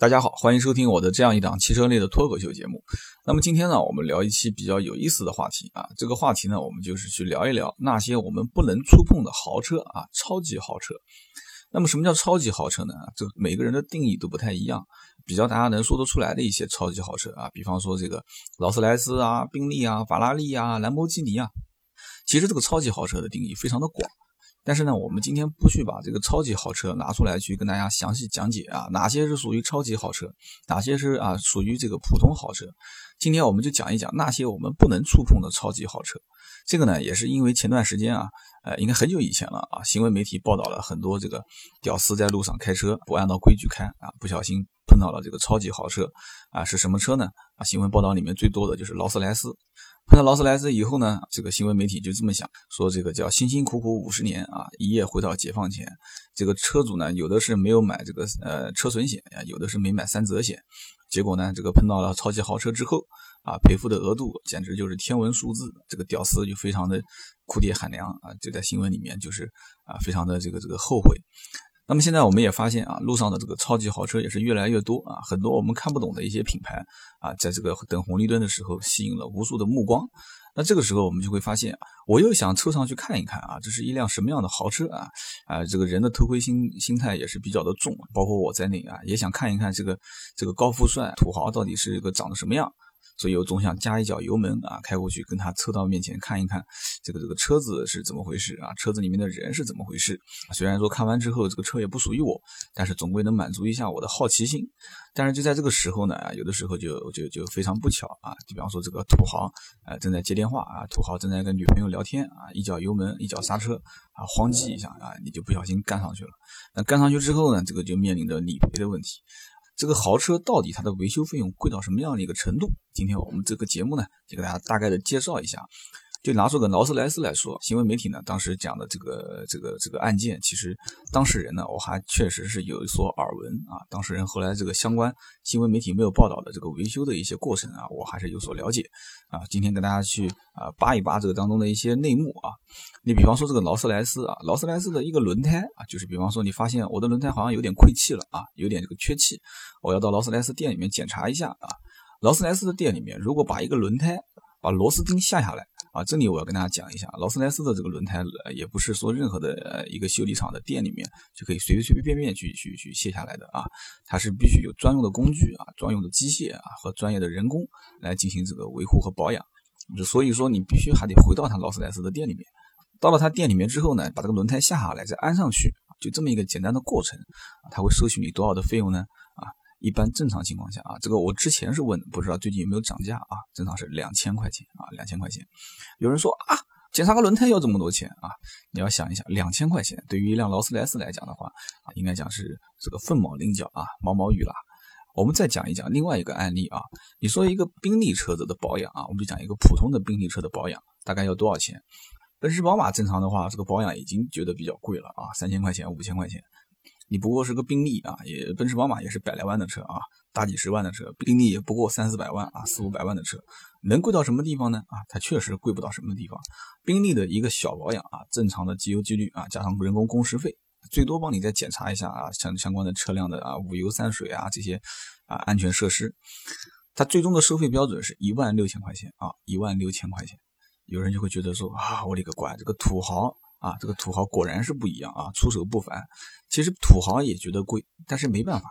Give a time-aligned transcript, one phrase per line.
[0.00, 2.84] 大家好，欢迎收听我的这样一档汽车类的脱口秀节目。
[3.26, 5.88] 那么今天呢，我们聊一期比较有意思的话题啊。
[5.96, 10.94] 这个话题呢，我们就是去聊一聊那些我们不能触碰的豪车啊，超级豪车。
[11.72, 12.94] 那么什么叫超级豪车呢？
[13.16, 14.86] 这每个人的定义都不太一样。
[15.26, 18.24] 比较大家能说得出来的一些超级豪车啊，比方说这个
[18.60, 21.48] 劳斯莱斯啊、宾利啊、法拉利啊、兰博基尼啊。
[22.24, 24.08] 其实这个超级豪车的定义非常的广。
[24.68, 30.26] 但是呢，我们今天不去把这个超级豪车拿出来去跟大家详细讲解啊，哪些是属于超级豪车，
[30.66, 32.66] 哪些是啊属于这个普通豪车。
[33.18, 36.20] 今天我们就讲一讲那些我们不能触碰的超级豪车。
[36.66, 38.28] 这个呢，也是因为前段时间啊，
[38.64, 41.42] 呃，应该很久以前了啊，新闻媒体报道了很多这个
[41.80, 46.08] 屌丝在路上开车不按照规矩开啊，不小心碰到了这个超级豪车
[46.50, 47.26] 啊，是什么车呢？
[47.56, 49.56] 啊，新闻报道里面最多的就是劳斯莱斯。
[50.10, 55.86] 碰到劳斯莱斯以后呢，这个新闻媒体就这么想，说这个叫辛辛苦苦五十年啊，一夜回到解放前。
[56.34, 60.58] 这个车主呢，有的是没有买这个呃车损险呀，有的是没买三责险。
[61.10, 63.04] 结果呢，这个碰到了超级豪车之后
[63.48, 65.72] 啊，赔付的额度简直就是天文数字。
[65.88, 67.00] 这个屌丝就非常的
[67.46, 69.44] 哭爹喊娘啊，就在新闻里面就是
[69.84, 71.16] 啊，非常的这个这个后悔。
[71.86, 76.84] 那么现在我们也发现啊，路上的这个超级豪车也是越来越多啊，很多我们看不懂的一些品牌
[77.20, 80.06] 啊，在这个等红绿灯的时候吸引了无数的目光。
[80.54, 81.74] 那这个时候我们就会发现，
[82.06, 85.06] 我又想凑上去看一看啊，这是一辆什么样的豪车啊？
[85.46, 89.98] 啊，这个人的偷窥心心态也是比较的重，包括我在内啊，也想看一看这个
[90.36, 92.70] 这个高富帅土豪到底是一个长得什么样。
[93.18, 96.64] 所以我总想加一脚油门啊，开过去跟他凑到面前看一看，
[97.02, 98.72] 这个这个车子是怎么回事啊？
[98.74, 100.18] 车子里面的人是怎么回事？
[100.54, 102.40] 虽然说看完之后这个车也不属于我，
[102.74, 104.62] 但是总归能满足一下我的好奇心。
[105.14, 109.50] 但是就在这个时候呢，有的时候就就就非常不巧啊，比方说这个土豪
[109.84, 113.74] 啊正在接电话啊，土豪正在跟女朋友聊天啊，一脚油门一脚刹车
[114.12, 116.30] 啊，慌记一下啊，你就不小心干上去了。
[116.72, 119.18] 那干上去之后呢，这个就面临着理赔的问题。
[119.78, 122.72] 这个豪车到底它的维修费用贵到什么样的一个程度？
[122.92, 125.60] 今天我们这个节目呢，就给大家大概的介绍一下。
[126.28, 130.76] 就拿出个劳斯莱斯来说，新闻媒体呢当时讲的这个这个这个案件，其实
[131.10, 133.80] 当事人呢我还确实是有所耳闻啊。
[133.88, 135.10] 当事人后来这个相关
[135.42, 138.82] 新闻媒体没有报道的这个维修的一些过程啊，我还是有所了解
[139.28, 139.40] 啊。
[139.48, 142.52] 今天跟大家去啊扒一扒这个当中的一些内幕啊。
[143.02, 149.40] 你比方说这个劳斯莱斯啊，劳斯莱斯的一个轮胎啊，就是比方说你发现我的轮胎好像有点溃气了啊，有点这个缺气，
[149.80, 151.72] 我要到劳斯莱斯店里面检查一下啊。
[152.20, 154.18] 劳斯莱斯的店里面，如果把一个轮胎
[154.60, 155.64] 把螺丝钉下下来。
[155.92, 158.22] 啊，这里我要跟大家讲一下，劳斯莱斯的这个轮胎
[158.54, 163.64] 也不是说任何的一个修理厂的店里面就可以随随便便去去去卸下来的啊，
[164.04, 167.66] 它是必须有专用的工具啊、专用的机械啊和专业的人工
[168.00, 169.44] 来进行这个维护和保养。
[170.04, 172.44] 所以说你必须还得回到他劳斯莱斯的店里面，
[173.00, 177.18] 到了他店里面之后呢，把这个轮胎下下来再安上去，就这么一个简单的过程，
[177.70, 179.04] 他会收取你多少的费用呢？
[179.78, 183.36] 一般正常情况下啊，这个我之前是问，不知道最近有没有涨价啊？
[183.54, 185.44] 正常是两千块钱啊，两千块钱。
[185.98, 186.56] 有人说啊，
[186.92, 188.30] 检查个轮胎要这么多钱啊？
[188.72, 194.52] 你要想一想，两千块钱对于一辆劳斯莱斯来讲的话啊，应该讲是这个凤毛麟角啊，毛毛雨啦。
[195.14, 196.80] 我们再讲一讲另外一个案例啊，
[197.20, 201.80] 你说一个宾利车子的保养啊，我们就讲一个普通的宾利车的保养，大概要多少钱？
[202.40, 206.40] 奔驰、宝马正常的话，这个保养已经觉得比较贵了啊，三千块钱、五千块钱。
[207.08, 209.96] 你不过是个宾利啊，也奔驰、宝马也是百来万的车啊，
[210.32, 213.38] 大几十万的车，宾利也不过三四百万啊，四五百万的车，
[213.82, 214.78] 能贵到什么地方呢？
[214.88, 216.38] 啊，它确实贵不到什么地方。
[216.84, 220.56] 宾利的一个小保养啊，正常的机油机滤啊，加上人工工时费，
[220.90, 224.80] 最多帮你再检查一下啊，相相关的车辆的啊五油三水啊这些
[225.26, 226.14] 啊安全设施，
[226.94, 230.38] 它最终的收费标准是一万六千块钱啊，一万六千块钱。
[230.84, 233.34] 有人就会觉得说啊，我勒个乖，这个土豪。
[233.58, 236.02] 啊，这个土豪果然是不一样啊，出手不凡。
[236.48, 238.68] 其实土豪也觉得贵，但是没办法，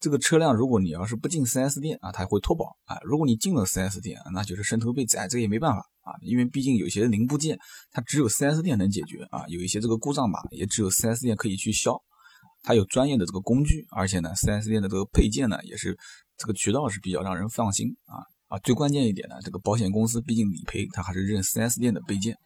[0.00, 2.98] 这个车辆如果你要是不进 4S 店啊，它会脱保啊。
[3.02, 6.14] 如果你进了 4S 店，那就是伸头被宰，这个也没办法啊。
[6.22, 7.58] 因为毕竟有些零部件
[7.90, 12.00] 它只有 4S 店能解决啊，有一些这个故障码也只有 4S 店可以去销，
[12.62, 15.98] 它有专业的这个工具，而且呢，4S 店的这个配件呢也是
[16.36, 18.58] 这个渠道是比较让人放心啊啊。
[18.60, 22.38] 最关键一点呢，这个保险公司毕竟理赔，它还是认 4S 店的备件，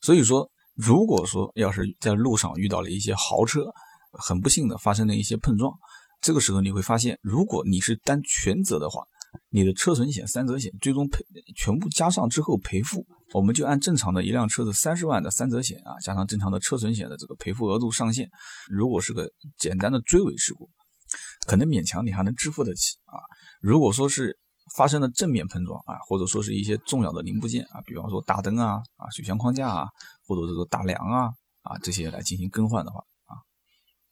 [0.00, 0.50] 所以说。
[0.74, 3.72] 如果说要是在路上遇到了一些豪车，
[4.12, 5.72] 很不幸的发生了一些碰撞，
[6.20, 9.02] 这个时候你会发现，如果你是担全责的话，
[9.48, 11.24] 你的车损险、三责险最终赔
[11.56, 18.28] 全部加上之后赔付，我们就按正常的一辆车子三十万的三责险啊，加上正常的车损险的这个赔付额度上限，
[18.68, 20.68] 如果是个简单的追尾事故，
[21.46, 23.16] 可能勉强你还能支付得起啊。
[23.60, 24.38] 如果说是
[24.74, 29.88] 发生了正面碰撞啊，或者说是一些重要的零部件啊，比方说大灯啊、啊水箱框架啊，
[30.26, 31.30] 或者这个大梁啊
[31.62, 33.36] 啊这些来进行更换的话啊，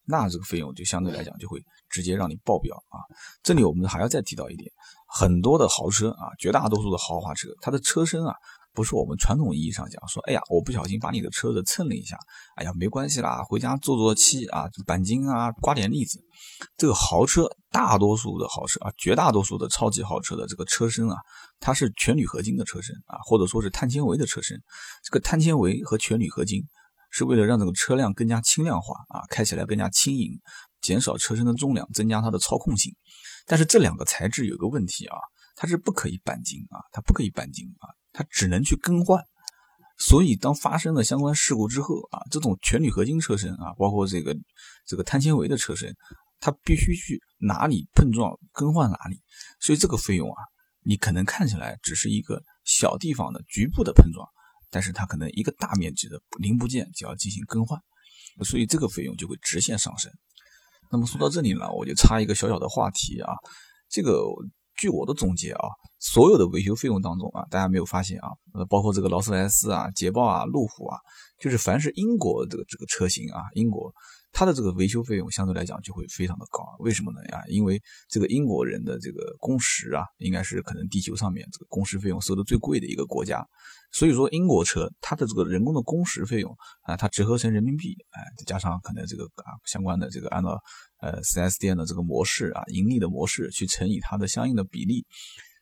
[0.05, 3.01] 那这个费用就相对来讲就会直接让你爆表啊。
[3.43, 4.71] 这里我们还要再提到一点，
[5.07, 8.35] 很多的豪车啊，绝大多数的豪华车，它的车身啊。
[8.73, 12.17] 不是我们传统意义上讲说，哎呀，我不小心把你的车子蹭了一下，
[12.57, 16.21] 哎呀，没关系啦，回家做做漆啊，钣金啊，刮点腻子。
[16.77, 21.17] 这个豪车，大多数的豪车啊，绝大多数的超级豪车的这个车身啊，
[21.59, 24.61] 它是全铝合金的车身啊，或者说是碳纤维的车身。
[25.03, 26.63] 这个碳纤维和全铝合金
[27.11, 30.31] 是为了让这个车辆更加轻量化啊，开起来更加轻盈，
[30.81, 32.95] 减少车身的重量，增加它的操控性。
[33.47, 35.17] 但是这两个材质有个问题啊，
[35.57, 37.91] 它是不可以钣金啊，它不可以钣金啊。
[38.13, 39.23] 它只能去更换，
[39.99, 44.37] 所以当发生了相关事故之后啊，这种全铝合金车身啊，包括这个
[44.87, 45.95] 这个碳纤维的车身，
[46.41, 49.21] 它必须去哪里碰撞更换哪里，
[49.61, 50.43] 所以这个费用啊，
[50.83, 54.27] 你可能看起来只是一个小地方的局部的碰撞，
[54.71, 57.81] 但是它可能一个大面积的零部件就要进行更换，
[58.45, 60.11] 所以这个费用就会直线上升。
[60.91, 63.35] 那么说到这里呢，我就插一个小小的话题啊，
[63.89, 64.25] 这个。
[64.81, 65.69] 据我的总结啊，
[65.99, 68.29] 所有的维修费用当中啊，大家没有发现啊，
[68.67, 70.97] 包括这个劳斯莱斯啊、捷豹啊、路虎啊，
[71.39, 73.93] 就是凡是英国这个这个车型啊，英国。
[74.33, 77.43] 它的这个维修费用相对来讲就会非常的高，为什么呢呀？
[77.49, 83.45] 因为这个英国人的这个工时啊，应该是可能地球上面这个工时费用收的最贵的一个国家，
[83.93, 90.59] 所以说英国车它的这个人工的工时费用啊，它折合成人民币，哎，再加上可能这个啊相关的这个按照
[91.01, 95.05] 呃 4S 店的这个模式啊，盈利的模式去乘以它的相应的比例，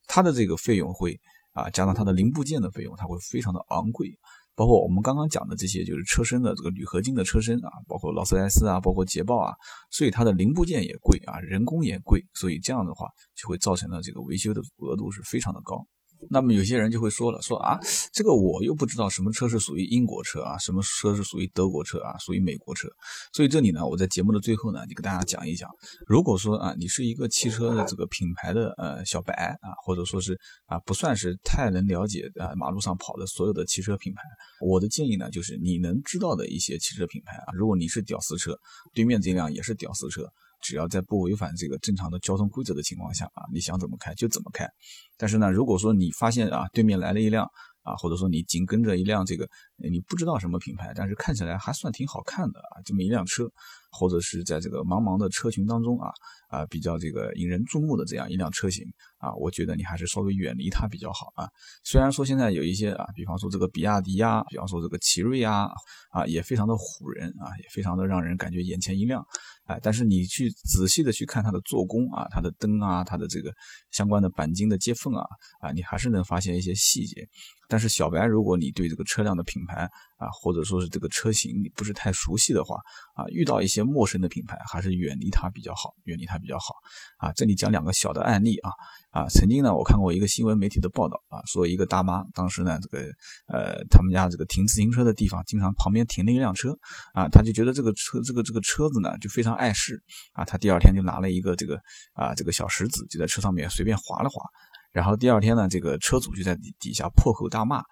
[0.06, 1.18] 它的这个费用会
[1.52, 4.18] 啊加上它的零部件的费用，它会非常的昂贵。
[4.58, 9.54] 包括我们刚刚讲的这些，就是车身的这个铝合金的车身啊，包括劳斯莱斯啊，包括捷豹啊，
[9.88, 13.06] 所以它的零部件也贵啊，人工也贵，所以这样的话
[13.36, 15.86] 就会造成了这个维修的额度是非常的高。
[16.30, 17.78] 那么有些人就会说了，说啊，
[18.12, 22.88] 这个我又不知道什么车是属于英国车啊，什么车是属于德国车啊，属于美国车。
[23.32, 25.70] 所以这里呢，我在节目的最后呢，就给大家讲一讲，
[26.06, 34.22] 如果说啊，你是一个汽车的这个品牌的呃小白啊，或者说是啊不算是太能了解啊马路上跑的所有的汽车品牌，
[34.60, 38.58] 我的建议呢，就是你能知道的一些汽车品牌啊，如果你是屌丝车，
[38.92, 40.28] 对面这辆也是屌丝车。
[40.60, 44.68] 只要在不违反这个正常的交通规则的情况下啊，你想怎么开就怎么开。
[45.16, 47.44] 但是呢，如果说你发现啊，对面来了一辆
[47.82, 49.48] 啊，或者说你紧跟着一辆这个
[49.90, 53.48] 你不知道什么品牌，但是看起来还算挺好看的啊，这么一辆车，
[53.90, 56.10] 或者是在这个茫茫的车群当中啊
[56.48, 58.84] 啊比较这个引人注目的这样一辆车型
[59.18, 61.48] 啊，我觉得你还是稍微远离它比较好啊。
[61.84, 65.68] 虽然说现在有一些啊，比方说这个比亚迪呀，比方说这个奇瑞呀
[66.10, 69.24] 啊，也非常的唬人啊，也非常的让人感觉眼前一亮。
[69.66, 73.52] 哎，但是你去仔细的去看它的做工啊，它的灯啊，它的这个
[73.90, 75.26] 相关的钣金的接缝啊，
[75.60, 77.28] 啊，你还是能发现一些细节。
[77.68, 82.76] 但是小白，如果你对这个车辆的品牌啊，或者说是这个车型你不是太熟悉的话
[83.14, 86.74] 啊，遇到一些陌生的品牌，还是远离它比较好，远离它比较好。
[87.18, 88.70] 啊，这里讲两个小的案例啊
[89.10, 92.98] 啊，曾经呢，我看过一个新闻媒体的报道啊，说一个大妈当时呢，这个
[93.46, 96.76] 呃，他们家这个停自行车的地方，经常旁边停了一辆车
[97.12, 101.78] 啊，他就觉得这个车这个这个车子呢，就非常碍事啊，他第二天就拿了一个这个
[102.14, 104.42] 啊这个小石子，就在车上面随便划了划。
[104.90, 107.82] 然后第二天呢，这个车主就在底底下破口大骂，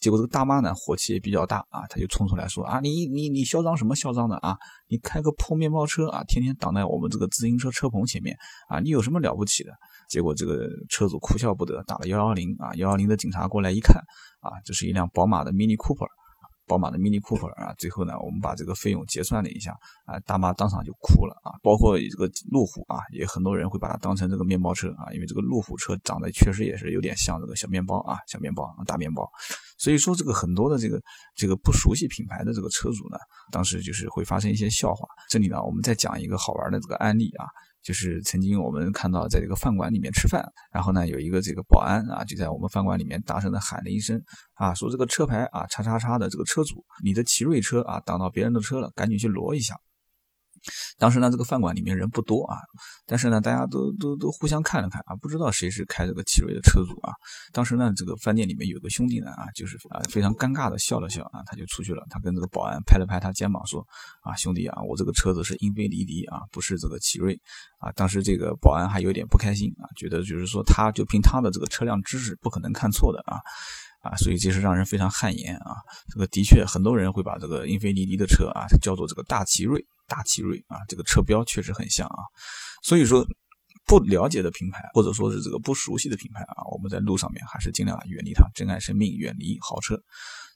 [0.00, 4.56] 结果这个大妈呢火气也比较大啊，她就冲出来说啊，你你你嚣张什么嚣张的啊？
[4.88, 8.36] 你开个破面包车啊，天天挡在我们这个自行车车棚前面
[8.68, 9.72] 啊，你有什么了不起的？
[10.08, 13.96] 结果这个车主哭笑不得，打了幺幺零啊，幺幺零的警察过来一看
[14.40, 16.06] 啊，这是一辆宝马的 Mini Cooper。
[16.68, 19.72] 宝马的 Mini Cooper 啊，最后呢，我们把这个费用结算了一下
[20.04, 21.56] 啊，大妈当场就哭了啊。
[21.62, 29.28] 包括这个路虎啊，也很多人会把它当成这个面包车啊，因为这个路虎车长得确实也是有点像这个小面包啊，小面包大面包。
[29.78, 31.00] 所以说这个很多的这个
[31.34, 33.16] 这个不熟悉品牌的这个车主呢，
[33.50, 35.08] 当时就是会发生一些笑话。
[35.28, 37.46] 这里呢，我们再讲一个好玩的这个案例啊。
[37.82, 44.22] 就是曾经我们看到，在这个饭馆里面吃饭，然后呢，有一个这个保安啊，就在我们饭馆里面大声的喊了一声
[44.54, 49.74] 啊，说这个车牌啊，叉叉叉的这个车主，你的奇瑞车啊挡到别人的车了，赶紧去挪一下。
[50.98, 52.56] 当时呢，这个饭馆里面人不多啊，
[53.06, 57.12] 但是呢，大家都都都互相看了看啊，不知道谁是开这个奇瑞的车主啊。
[57.52, 62.04] 当时呢，这个饭店里面有个兄弟呢啊，就是啊非常尴尬的笑了笑啊，他就出去了。
[62.10, 63.86] 他跟这个保安拍了拍他肩膀说
[64.22, 67.38] ：“啊，兄弟啊，我这个车子是英菲尼迪啊，不是这个奇瑞
[67.78, 73.38] 啊。”当时这个保安还有点不开心啊，觉得就是说他就凭他的这个车辆知识不可能看错的啊。
[74.00, 75.74] 啊，所以这是让人非常汗颜啊！
[76.08, 82.24] 这个的确，很多人会把这个英菲尼迪的车啊叫做这个大奇瑞，大奇瑞啊，这个车标确实很像啊。
[82.82, 83.24] 所以说，
[83.86, 89.96] 不了解的品牌或者说是这个不熟悉的品牌啊，我们在路上面还是尽量远离它，珍爱生命，远离豪车。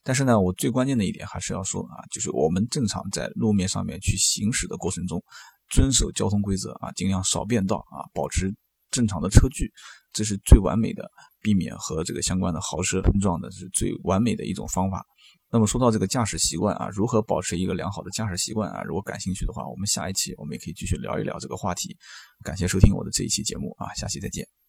[0.02, 5.22] 但是呢，我最关键的一点还是要说啊，就是我们正常在路面上面去行驶的过程中，
[5.68, 8.52] 遵守交通规则啊，尽量少变道啊，保持
[8.90, 9.72] 正常的车距，
[10.12, 11.08] 这是最完美的
[11.42, 15.04] 避免和这个相关的豪车碰撞的是最完美的一种方法。
[15.50, 18.82] 那么说到这个驾驶习惯啊，如何保持一个良好的驾驶习惯啊？
[18.84, 21.94] 如果感兴趣的话，我们下一期我们也可以继续聊一聊这个话题。
[22.42, 24.61] 感谢收听我的这一期节目啊，下期再见。